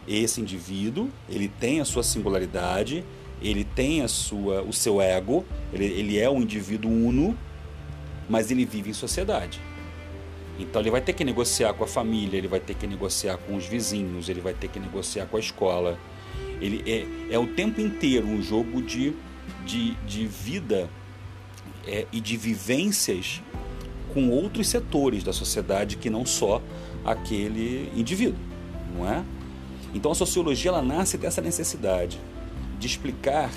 Esse 0.07 0.39
indivíduo, 0.39 1.09
ele 1.27 1.47
tem 1.47 1.81
a 1.81 1.85
sua 1.85 2.03
singularidade, 2.03 3.03
ele 3.41 3.63
tem 3.63 4.01
a 4.01 4.07
sua, 4.07 4.61
o 4.61 4.71
seu 4.71 5.01
ego, 5.01 5.45
ele, 5.73 5.85
ele 5.85 6.19
é 6.19 6.29
um 6.29 6.41
indivíduo 6.41 6.91
uno, 6.91 7.37
mas 8.29 8.51
ele 8.51 8.65
vive 8.65 8.89
em 8.89 8.93
sociedade. 8.93 9.59
Então 10.59 10.81
ele 10.81 10.89
vai 10.89 11.01
ter 11.01 11.13
que 11.13 11.23
negociar 11.23 11.73
com 11.73 11.83
a 11.83 11.87
família, 11.87 12.37
ele 12.37 12.47
vai 12.47 12.59
ter 12.59 12.75
que 12.75 12.87
negociar 12.87 13.37
com 13.37 13.55
os 13.55 13.65
vizinhos, 13.65 14.29
ele 14.29 14.41
vai 14.41 14.53
ter 14.53 14.69
que 14.69 14.79
negociar 14.79 15.25
com 15.25 15.37
a 15.37 15.39
escola. 15.39 15.99
Ele 16.61 16.83
é, 16.89 17.33
é 17.33 17.39
o 17.39 17.47
tempo 17.47 17.81
inteiro 17.81 18.25
um 18.27 18.41
jogo 18.41 18.81
de, 18.81 19.13
de, 19.65 19.95
de 20.05 20.25
vida 20.25 20.89
é, 21.85 22.07
e 22.11 22.21
de 22.21 22.37
vivências 22.37 23.41
com 24.13 24.29
outros 24.29 24.69
setores 24.69 25.23
da 25.23 25.33
sociedade 25.33 25.97
que 25.97 26.09
não 26.09 26.25
só 26.25 26.61
aquele 27.03 27.91
indivíduo, 27.95 28.39
não 28.95 29.09
é? 29.09 29.23
Então 29.95 30.11
a 30.11 30.15
sociologia 30.15 30.69
ela 30.69 30.83
nasce 30.83 31.17
dessa 31.17 31.41
necessidade 31.41 32.21
de 32.77 32.85
explicar 32.85 33.49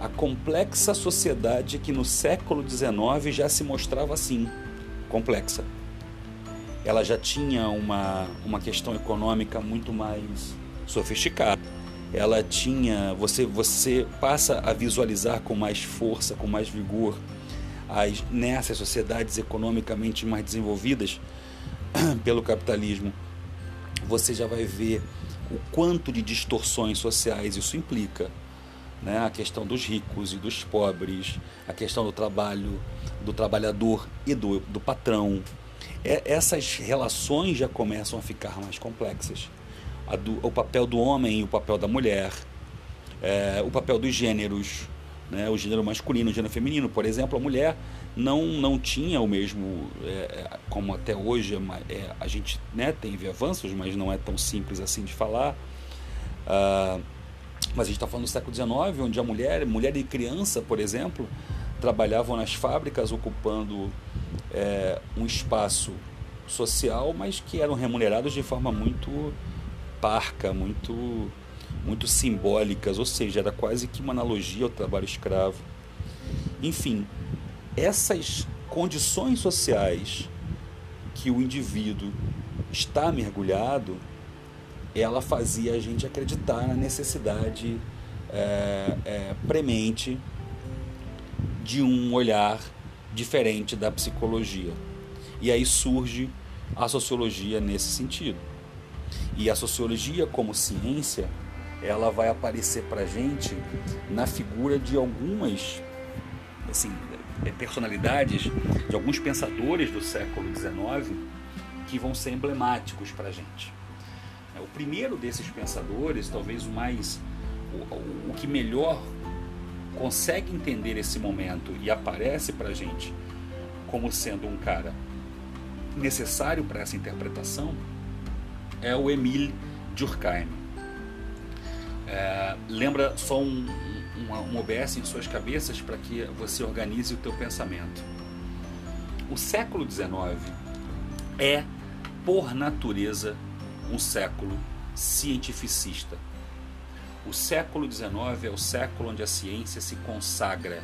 a 0.00 0.08
complexa 0.08 0.94
sociedade 0.94 1.78
que 1.78 1.90
no 1.90 2.04
século 2.04 2.64
XIX 2.68 3.34
já 3.34 3.48
se 3.48 3.64
mostrava 3.64 4.14
assim, 4.14 4.48
complexa 5.08 5.64
ela 6.84 7.04
já 7.04 7.16
tinha 7.16 7.68
uma, 7.68 8.26
uma 8.44 8.60
questão 8.60 8.94
econômica 8.94 9.60
muito 9.60 9.92
mais 9.92 10.54
sofisticada. 10.86 11.60
Ela 12.12 12.42
tinha, 12.42 13.14
você, 13.14 13.46
você 13.46 14.06
passa 14.20 14.60
a 14.60 14.72
visualizar 14.72 15.40
com 15.40 15.54
mais 15.54 15.82
força, 15.82 16.34
com 16.34 16.46
mais 16.46 16.68
vigor, 16.68 17.16
as, 17.88 18.22
nessas 18.30 18.76
sociedades 18.76 19.38
economicamente 19.38 20.26
mais 20.26 20.44
desenvolvidas 20.44 21.20
pelo 22.24 22.42
capitalismo, 22.42 23.12
você 24.06 24.34
já 24.34 24.46
vai 24.46 24.64
ver 24.64 25.02
o 25.52 25.60
quanto 25.70 26.10
de 26.10 26.22
distorções 26.22 26.98
sociais 26.98 27.56
isso 27.56 27.76
implica. 27.76 28.30
Né? 29.02 29.18
A 29.18 29.30
questão 29.30 29.66
dos 29.66 29.84
ricos 29.84 30.32
e 30.32 30.36
dos 30.36 30.64
pobres, 30.64 31.38
a 31.68 31.72
questão 31.72 32.04
do 32.04 32.12
trabalho, 32.12 32.80
do 33.24 33.32
trabalhador 33.32 34.08
e 34.26 34.34
do, 34.34 34.60
do 34.60 34.80
patrão, 34.80 35.42
é, 36.04 36.22
essas 36.24 36.76
relações 36.76 37.58
já 37.58 37.68
começam 37.68 38.18
a 38.18 38.22
ficar 38.22 38.58
mais 38.60 38.78
complexas. 38.78 39.50
Do, 40.24 40.44
o 40.46 40.50
papel 40.50 40.86
do 40.86 40.98
homem 40.98 41.40
e 41.40 41.42
o 41.42 41.46
papel 41.46 41.78
da 41.78 41.86
mulher, 41.86 42.32
é, 43.22 43.62
o 43.64 43.70
papel 43.70 43.98
dos 43.98 44.14
gêneros, 44.14 44.88
né, 45.32 45.48
o 45.48 45.56
gênero 45.56 45.82
masculino, 45.82 46.30
o 46.30 46.32
gênero 46.32 46.52
feminino. 46.52 46.88
Por 46.88 47.06
exemplo, 47.06 47.38
a 47.38 47.40
mulher 47.40 47.76
não, 48.14 48.44
não 48.44 48.78
tinha 48.78 49.20
o 49.20 49.26
mesmo, 49.26 49.88
é, 50.04 50.08
é 50.08 50.58
como 50.68 50.94
até 50.94 51.16
hoje 51.16 51.58
é, 51.88 52.14
a 52.20 52.26
gente 52.26 52.60
né, 52.74 52.92
teve 52.92 53.28
avanços, 53.28 53.72
mas 53.72 53.96
não 53.96 54.12
é 54.12 54.18
tão 54.18 54.36
simples 54.36 54.78
assim 54.78 55.04
de 55.04 55.12
falar. 55.12 55.56
Ah, 56.46 57.00
mas 57.74 57.86
a 57.86 57.90
gente 57.90 57.96
está 57.96 58.06
falando 58.06 58.26
do 58.26 58.30
século 58.30 58.54
XIX, 58.54 58.70
onde 59.00 59.18
a 59.18 59.22
mulher, 59.22 59.64
mulher 59.64 59.96
e 59.96 60.02
criança, 60.02 60.60
por 60.60 60.78
exemplo, 60.78 61.26
trabalhavam 61.80 62.36
nas 62.36 62.52
fábricas 62.52 63.12
ocupando 63.12 63.90
é, 64.52 65.00
um 65.16 65.24
espaço 65.24 65.92
social, 66.46 67.14
mas 67.16 67.40
que 67.40 67.60
eram 67.60 67.74
remunerados 67.74 68.34
de 68.34 68.42
forma 68.42 68.70
muito 68.70 69.32
parca, 70.00 70.52
muito, 70.52 71.30
muito 71.84 72.06
simbólicas, 72.06 72.98
ou 72.98 73.06
seja, 73.06 73.40
era 73.40 73.52
quase 73.52 73.86
que 73.86 74.00
uma 74.00 74.12
analogia 74.12 74.64
ao 74.64 74.70
trabalho 74.70 75.04
escravo. 75.04 75.58
Enfim, 76.62 77.06
essas 77.76 78.46
condições 78.68 79.40
sociais 79.40 80.28
que 81.14 81.30
o 81.30 81.40
indivíduo 81.40 82.12
está 82.70 83.12
mergulhado, 83.12 83.96
ela 84.94 85.20
fazia 85.20 85.74
a 85.74 85.78
gente 85.78 86.06
acreditar 86.06 86.66
na 86.66 86.74
necessidade 86.74 87.78
é, 88.30 88.96
é, 89.04 89.34
premente 89.46 90.18
de 91.62 91.82
um 91.82 92.12
olhar 92.14 92.60
diferente 93.14 93.76
da 93.76 93.90
psicologia. 93.90 94.72
E 95.40 95.50
aí 95.50 95.66
surge 95.66 96.30
a 96.74 96.88
sociologia 96.88 97.60
nesse 97.60 97.88
sentido. 97.88 98.38
E 99.36 99.50
a 99.50 99.56
sociologia 99.56 100.26
como 100.26 100.54
ciência, 100.54 101.28
ela 101.82 102.10
vai 102.10 102.28
aparecer 102.28 102.82
para 102.84 103.04
gente 103.04 103.56
na 104.10 104.26
figura 104.26 104.78
de 104.78 104.96
algumas 104.96 105.82
assim, 106.70 106.92
personalidades, 107.58 108.42
de 108.88 108.94
alguns 108.94 109.18
pensadores 109.18 109.90
do 109.90 110.00
século 110.00 110.54
XIX 110.54 111.16
que 111.88 111.98
vão 111.98 112.14
ser 112.14 112.30
emblemáticos 112.30 113.10
para 113.10 113.28
a 113.28 113.32
gente. 113.32 113.72
O 114.58 114.66
primeiro 114.68 115.16
desses 115.16 115.48
pensadores, 115.48 116.28
talvez 116.28 116.64
o 116.64 116.70
mais, 116.70 117.20
o, 117.74 118.30
o 118.30 118.34
que 118.34 118.46
melhor 118.46 119.02
consegue 119.98 120.54
entender 120.54 120.96
esse 120.96 121.18
momento 121.18 121.74
e 121.82 121.90
aparece 121.90 122.52
para 122.52 122.68
a 122.68 122.74
gente 122.74 123.12
como 123.88 124.10
sendo 124.10 124.46
um 124.46 124.56
cara 124.56 124.94
necessário 125.96 126.64
para 126.64 126.80
essa 126.80 126.96
interpretação, 126.96 127.74
é 128.80 128.96
o 128.96 129.10
Emile 129.10 129.54
Durkheim. 129.94 130.48
É, 132.12 132.54
lembra 132.68 133.16
só 133.16 133.40
um, 133.40 133.66
um, 134.18 134.34
um 134.34 134.58
OBS 134.58 134.98
em 134.98 135.04
suas 135.04 135.26
cabeças 135.26 135.80
para 135.80 135.96
que 135.96 136.24
você 136.36 136.62
organize 136.62 137.14
o 137.14 137.16
teu 137.16 137.32
pensamento. 137.32 138.04
O 139.30 139.36
século 139.38 139.90
XIX 139.90 140.38
é, 141.38 141.64
por 142.22 142.54
natureza, 142.54 143.34
um 143.90 143.98
século 143.98 144.58
cientificista. 144.94 146.18
O 147.26 147.32
século 147.32 147.90
XIX 147.90 148.44
é 148.44 148.50
o 148.50 148.58
século 148.58 149.08
onde 149.08 149.22
a 149.22 149.26
ciência 149.26 149.80
se 149.80 149.96
consagra, 149.96 150.82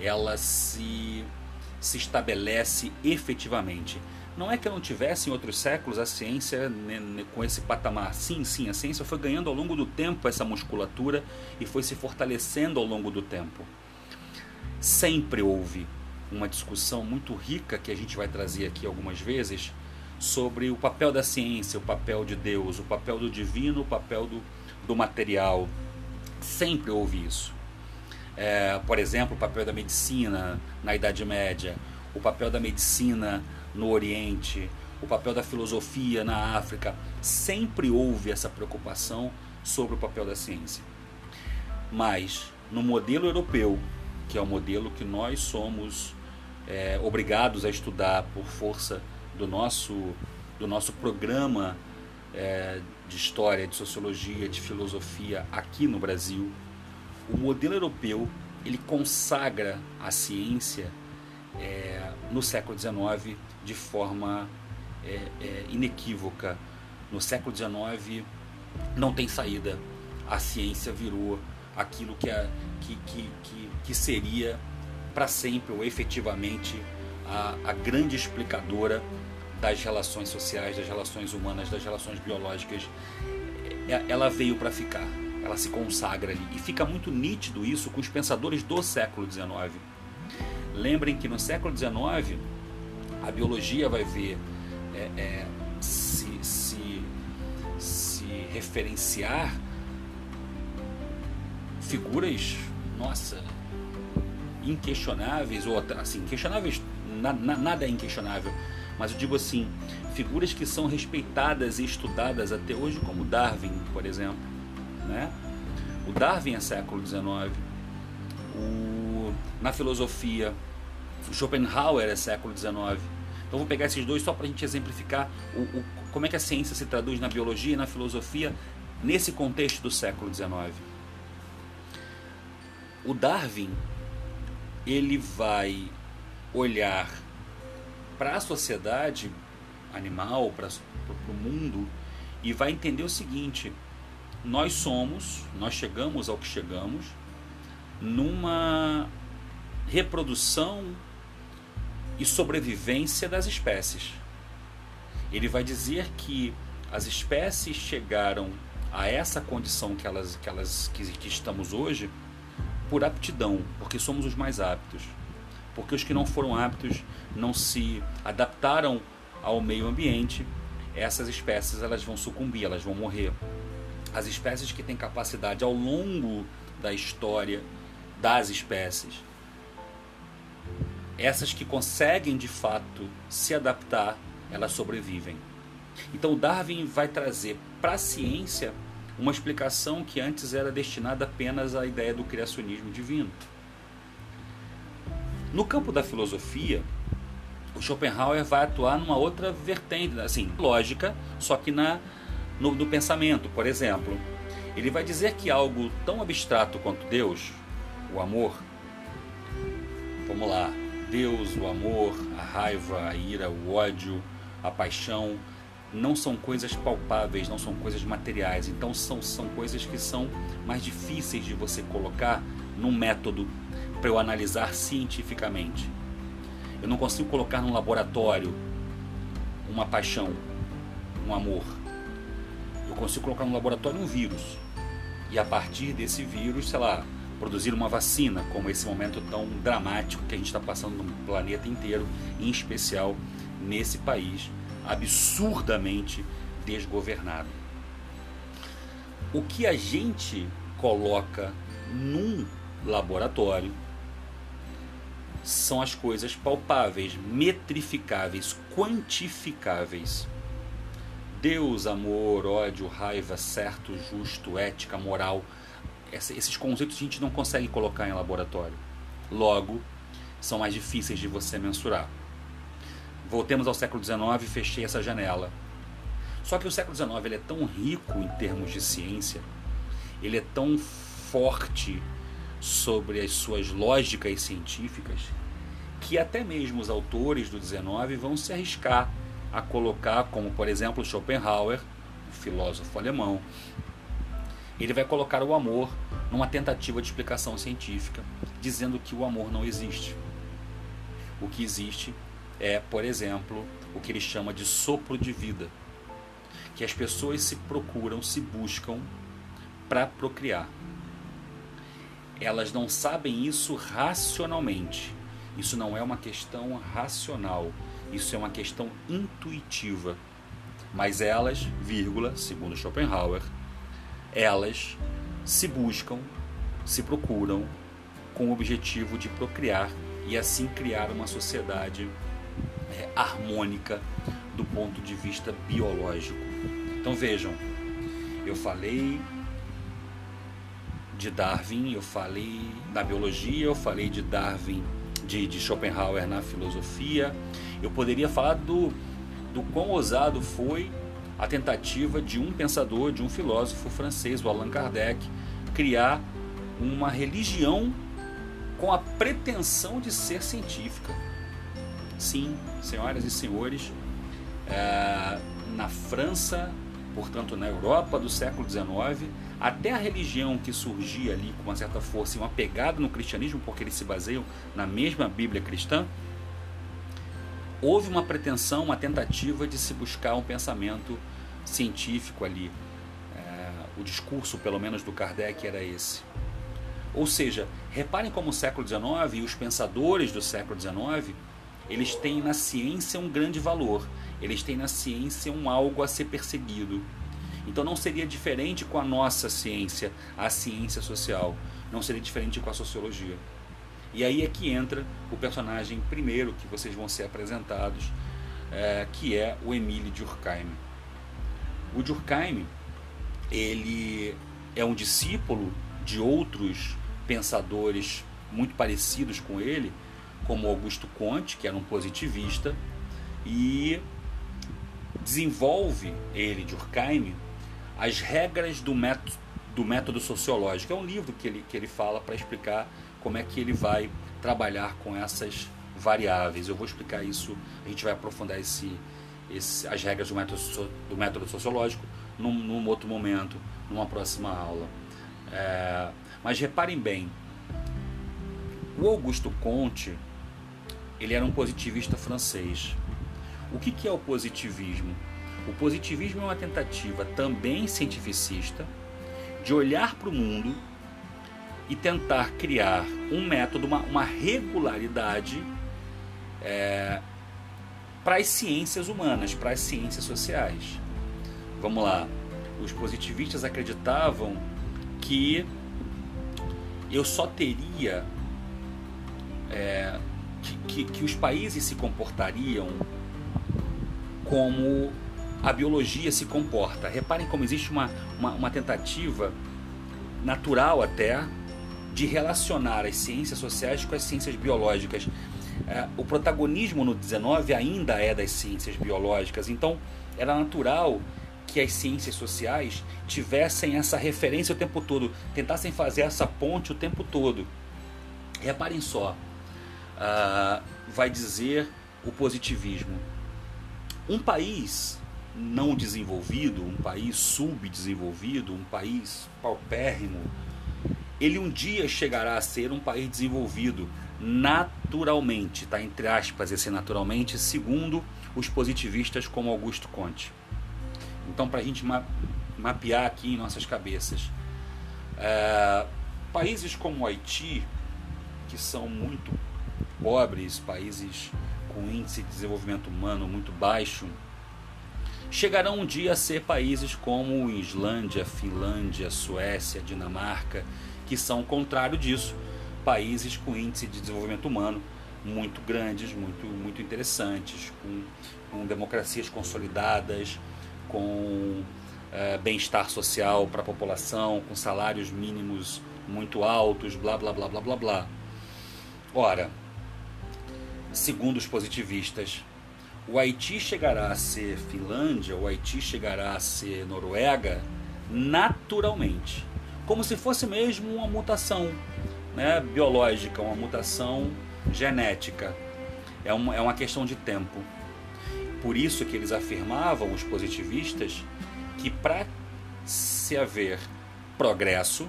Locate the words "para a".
124.32-124.48, 138.18-138.40, 187.80-187.98, 531.68-531.82, 563.66-563.84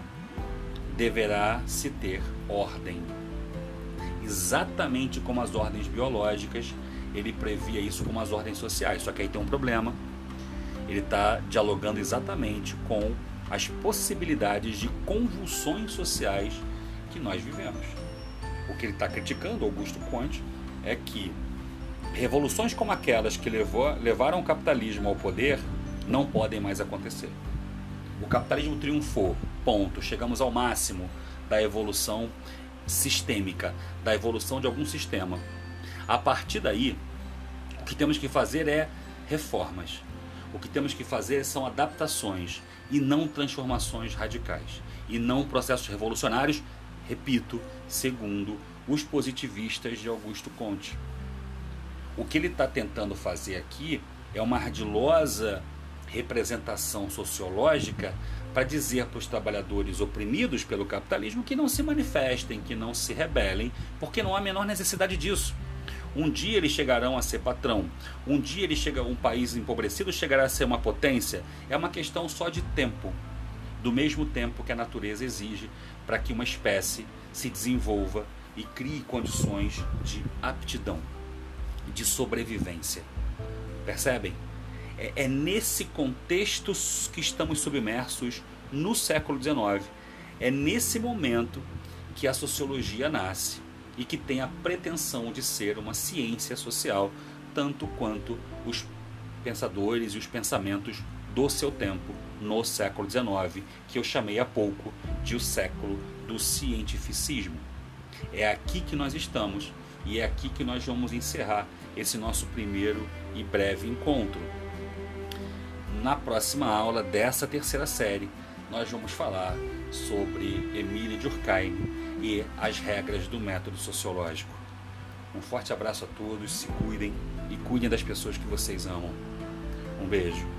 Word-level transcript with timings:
deverá 0.95 1.61
se 1.67 1.89
ter 1.89 2.21
ordem. 2.47 3.01
Exatamente 4.23 5.19
como 5.19 5.41
as 5.41 5.53
ordens 5.55 5.87
biológicas, 5.87 6.73
ele 7.13 7.33
previa 7.33 7.81
isso 7.81 8.05
como 8.05 8.21
as 8.21 8.31
ordens 8.31 8.57
sociais. 8.57 9.01
Só 9.01 9.11
que 9.11 9.23
aí 9.23 9.27
tem 9.27 9.41
um 9.41 9.45
problema. 9.45 9.93
Ele 10.87 10.99
está 10.99 11.41
dialogando 11.49 11.99
exatamente 11.99 12.77
com 12.87 13.13
as 13.49 13.67
possibilidades 13.67 14.77
de 14.77 14.87
convulsões 15.05 15.91
sociais 15.91 16.53
que 17.11 17.19
nós 17.19 17.41
vivemos. 17.41 17.85
O 18.69 18.75
que 18.75 18.85
ele 18.85 18.93
está 18.93 19.07
criticando, 19.07 19.65
Augusto 19.65 19.99
Conte, 20.11 20.43
é 20.83 20.95
que 20.95 21.31
revoluções 22.13 22.73
como 22.73 22.91
aquelas 22.91 23.37
que 23.37 23.49
levou, 23.49 23.93
levaram 23.99 24.39
o 24.39 24.43
capitalismo 24.43 25.09
ao 25.09 25.15
poder 25.15 25.59
não 26.07 26.25
podem 26.25 26.59
mais 26.59 26.79
acontecer. 26.79 27.29
O 28.21 28.27
capitalismo 28.27 28.77
triunfou, 28.77 29.35
ponto. 29.63 30.01
Chegamos 30.01 30.41
ao 30.41 30.51
máximo 30.51 31.09
da 31.49 31.61
evolução 31.61 32.29
sistêmica, 32.85 33.73
da 34.03 34.13
evolução 34.13 34.59
de 34.59 34.67
algum 34.67 34.85
sistema. 34.85 35.39
A 36.07 36.17
partir 36.17 36.59
daí, 36.59 36.97
o 37.81 37.85
que 37.85 37.95
temos 37.95 38.17
que 38.17 38.27
fazer 38.27 38.67
é 38.67 38.89
reformas. 39.27 40.01
O 40.53 40.59
que 40.59 40.67
temos 40.67 40.93
que 40.93 41.03
fazer 41.03 41.45
são 41.45 41.65
adaptações 41.65 42.61
e 42.89 42.99
não 42.99 43.27
transformações 43.27 44.15
radicais. 44.15 44.81
E 45.07 45.19
não 45.19 45.45
processos 45.45 45.87
revolucionários, 45.87 46.61
repito, 47.07 47.61
segundo 47.87 48.57
os 48.87 49.03
positivistas 49.03 49.99
de 49.99 50.07
Augusto 50.07 50.49
Conte. 50.51 50.97
O 52.17 52.25
que 52.25 52.37
ele 52.37 52.47
está 52.47 52.67
tentando 52.67 53.15
fazer 53.15 53.55
aqui 53.55 54.01
é 54.33 54.41
uma 54.41 54.57
ardilosa 54.57 55.63
representação 56.07 57.09
sociológica 57.09 58.13
para 58.53 58.63
dizer 58.63 59.05
para 59.05 59.19
os 59.19 59.27
trabalhadores 59.27 60.01
oprimidos 60.01 60.63
pelo 60.63 60.85
capitalismo 60.85 61.43
que 61.43 61.55
não 61.55 61.69
se 61.69 61.83
manifestem, 61.83 62.61
que 62.61 62.75
não 62.75 62.93
se 62.93 63.13
rebelem, 63.13 63.71
porque 63.99 64.23
não 64.23 64.35
há 64.35 64.39
a 64.39 64.41
menor 64.41 64.65
necessidade 64.65 65.15
disso. 65.15 65.53
Um 66.15 66.29
dia 66.29 66.57
eles 66.57 66.71
chegarão 66.71 67.17
a 67.17 67.21
ser 67.21 67.39
patrão. 67.39 67.89
Um 68.25 68.39
dia 68.39 68.63
ele 68.63 68.75
chega, 68.75 69.03
um 69.03 69.15
país 69.15 69.55
empobrecido 69.55 70.11
chegará 70.11 70.43
a 70.43 70.49
ser 70.49 70.63
uma 70.63 70.79
potência. 70.79 71.43
É 71.69 71.77
uma 71.77 71.89
questão 71.89 72.27
só 72.27 72.49
de 72.49 72.61
tempo, 72.61 73.13
do 73.83 73.91
mesmo 73.91 74.25
tempo 74.25 74.63
que 74.63 74.71
a 74.71 74.75
natureza 74.75 75.23
exige 75.23 75.69
para 76.05 76.17
que 76.17 76.33
uma 76.33 76.43
espécie 76.43 77.05
se 77.31 77.49
desenvolva 77.49 78.25
e 78.57 78.63
crie 78.63 79.01
condições 79.01 79.83
de 80.03 80.23
aptidão, 80.41 80.99
de 81.93 82.03
sobrevivência. 82.03 83.03
Percebem? 83.85 84.33
É, 84.97 85.13
é 85.15 85.27
nesse 85.27 85.85
contexto 85.85 86.73
que 87.13 87.21
estamos 87.21 87.59
submersos 87.59 88.41
no 88.71 88.95
século 88.95 89.41
XIX. 89.41 89.87
É 90.39 90.49
nesse 90.49 90.99
momento 90.99 91.61
que 92.15 92.27
a 92.27 92.33
sociologia 92.33 93.09
nasce 93.09 93.61
e 93.99 94.05
que 94.05 94.17
tem 94.17 94.41
a 94.41 94.47
pretensão 94.63 95.31
de 95.31 95.43
ser 95.43 95.77
uma 95.77 95.93
ciência 95.93 96.55
social, 96.55 97.11
tanto 97.53 97.85
quanto 97.85 98.39
os 98.65 98.83
pensadores 99.43 100.13
e 100.13 100.17
os 100.17 100.25
pensamentos 100.25 101.03
do 101.35 101.47
seu 101.47 101.69
tempo 101.69 102.13
no 102.41 102.63
século 102.63 103.07
XIX, 103.07 103.63
que 103.87 103.99
eu 103.99 104.03
chamei 104.03 104.39
há 104.39 104.45
pouco 104.45 104.91
de 105.23 105.35
o 105.35 105.39
século 105.39 105.99
do 106.27 106.39
cientificismo. 106.39 107.57
É 108.33 108.49
aqui 108.49 108.81
que 108.81 108.95
nós 108.95 109.13
estamos 109.13 109.71
e 110.03 110.19
é 110.19 110.25
aqui 110.25 110.49
que 110.49 110.63
nós 110.63 110.83
vamos 110.83 111.13
encerrar 111.13 111.67
esse 111.95 112.17
nosso 112.17 112.47
primeiro 112.47 113.07
e 113.35 113.43
breve 113.43 113.87
encontro 113.87 114.41
na 116.01 116.15
próxima 116.15 116.65
aula 116.65 117.03
dessa 117.03 117.45
terceira 117.45 117.85
série, 117.85 118.29
nós 118.71 118.89
vamos 118.89 119.11
falar 119.11 119.55
sobre 119.91 120.45
Emília 120.73 121.17
Durkheim 121.17 121.75
e 122.21 122.43
as 122.57 122.79
regras 122.79 123.27
do 123.27 123.39
método 123.39 123.77
sociológico. 123.77 124.51
Um 125.35 125.41
forte 125.41 125.71
abraço 125.71 126.05
a 126.05 126.07
todos, 126.17 126.51
se 126.51 126.67
cuidem 126.67 127.13
e 127.49 127.57
cuidem 127.57 127.89
das 127.89 128.03
pessoas 128.03 128.37
que 128.37 128.47
vocês 128.47 128.85
amam. 128.85 129.11
Um 130.01 130.07
beijo. 130.07 130.58